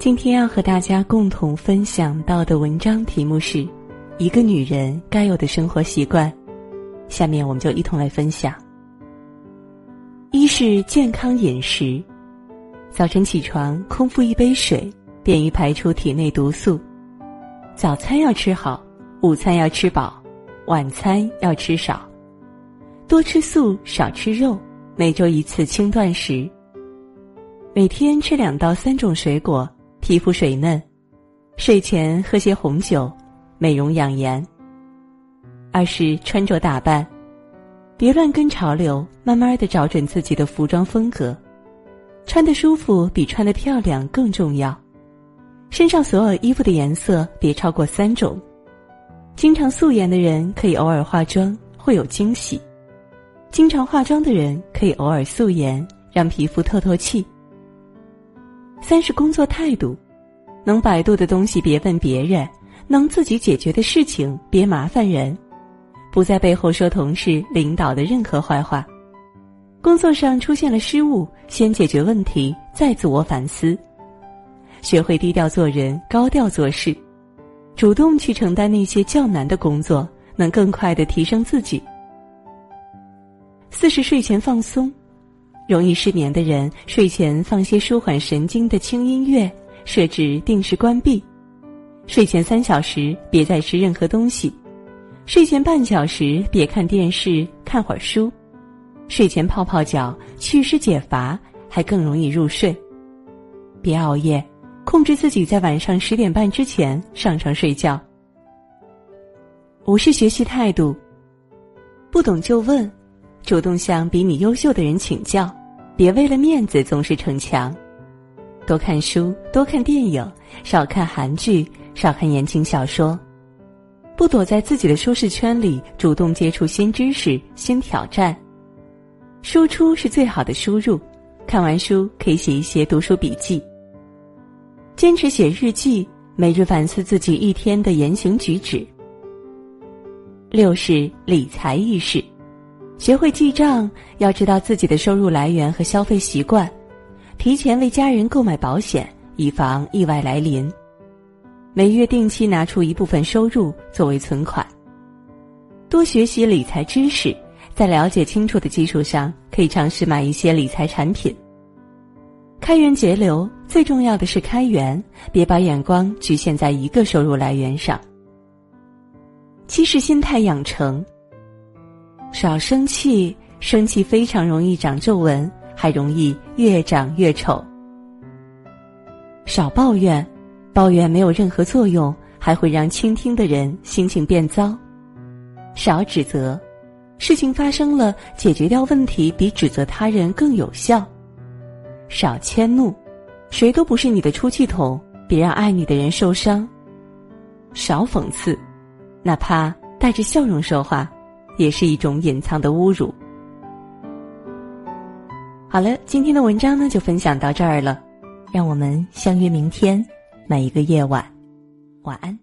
[0.00, 3.68] 今天要和大家共同分享到的文章题目是：
[4.16, 6.32] 一个女人该有的生活习惯。
[7.08, 8.54] 下面我们就一同来分享。
[10.30, 12.02] 一是健康饮食，
[12.88, 14.90] 早晨起床空腹一杯水，
[15.22, 16.80] 便于排出体内毒素。
[17.74, 18.82] 早餐要吃好，
[19.20, 20.18] 午餐要吃饱，
[20.66, 22.00] 晚餐要吃少，
[23.06, 24.58] 多吃素，少吃肉，
[24.96, 26.50] 每周一次轻断食。
[27.74, 29.68] 每天吃两到三种水果，
[30.10, 30.82] 皮肤水嫩。
[31.56, 33.08] 睡前喝些红酒，
[33.58, 34.44] 美容养颜。
[35.70, 37.06] 二是穿着打扮，
[37.96, 41.36] 别乱跟潮流，慢慢的找准自己的服装风格。
[42.26, 44.76] 穿的舒服比穿的漂亮更重要。
[45.70, 48.36] 身上所有衣服的颜色别超过三种。
[49.36, 52.58] 经常素颜的人可以偶尔化妆，会有惊喜；
[53.52, 57.24] 经常化妆的人可以偶尔素颜，让皮肤透透气。
[58.80, 59.96] 三是工作态度，
[60.64, 62.48] 能百度的东西别问别人，
[62.86, 65.36] 能自己解决的事情别麻烦人，
[66.12, 68.86] 不在背后说同事、领导的任何坏话。
[69.82, 73.78] 工作上出现了失误，先解决问题，再自我反思。
[74.82, 76.96] 学会低调做人，高调做事，
[77.76, 81.82] 主动去承担那些较难的工作，能更快的提升自己。
[83.70, 84.92] 四是睡前放松。
[85.70, 89.48] 容易失眠的人，睡前放些舒缓神经的轻音乐，
[89.84, 91.22] 设置定时关闭。
[92.08, 94.52] 睡前三小时别再吃任何东西，
[95.26, 98.32] 睡前半小时别看电视，看会儿书。
[99.06, 102.76] 睡前泡泡脚，祛湿解乏，还更容易入睡。
[103.80, 104.44] 别熬夜，
[104.84, 108.00] 控制自己在晚上十点半之前上床睡觉。
[109.84, 110.96] 无视学习态度，
[112.10, 112.90] 不懂就问，
[113.44, 115.48] 主动向比你优秀的人请教。
[116.00, 117.76] 别为了面子总是逞强，
[118.66, 120.26] 多看书，多看电影，
[120.64, 123.20] 少看韩剧，少看言情小说，
[124.16, 128.34] 不躲在自己的舒适圈里，主动接触新知识、新挑战。
[129.42, 130.98] 输出是最好的输入，
[131.46, 133.62] 看完书可以写一些读书笔记。
[134.96, 138.86] 坚持写日记，每日反思自己一天的言行举止。
[140.50, 142.24] 六是理财意识。
[143.00, 146.70] 学会记账，要知道自己的收入来源和消费习惯，
[147.38, 150.70] 提前为家人购买保险，以防意外来临。
[151.72, 154.64] 每月定期拿出一部分收入作为存款。
[155.88, 157.34] 多学习理财知识，
[157.74, 161.34] 在了解清楚的基础上，可以尝试买一些理财产品。
[162.60, 165.02] 开源节流，最重要的是开源，
[165.32, 167.98] 别把眼光局限在一个收入来源上。
[169.66, 171.02] 七是心态养成。
[172.40, 177.62] 少生气，生气非常容易长皱纹，还容易越长越丑。
[179.44, 180.26] 少抱怨，
[180.72, 184.74] 抱怨没有任何作用，还会让倾听的人心情变糟。
[185.74, 186.58] 少指责，
[187.18, 191.06] 事情发生了，解决掉问题比指责他人更有效。
[192.08, 192.90] 少迁怒，
[193.50, 196.66] 谁都不是你的出气筒，别让爱你的人受伤。
[197.74, 198.58] 少讽刺，
[199.22, 201.06] 哪怕带着笑容说话。
[201.60, 203.12] 也是一种隐藏的侮辱。
[205.68, 208.02] 好了，今天的文章呢就分享到这儿了，
[208.50, 210.02] 让我们相约明天，
[210.46, 211.22] 每一个夜晚，
[212.04, 212.36] 晚安。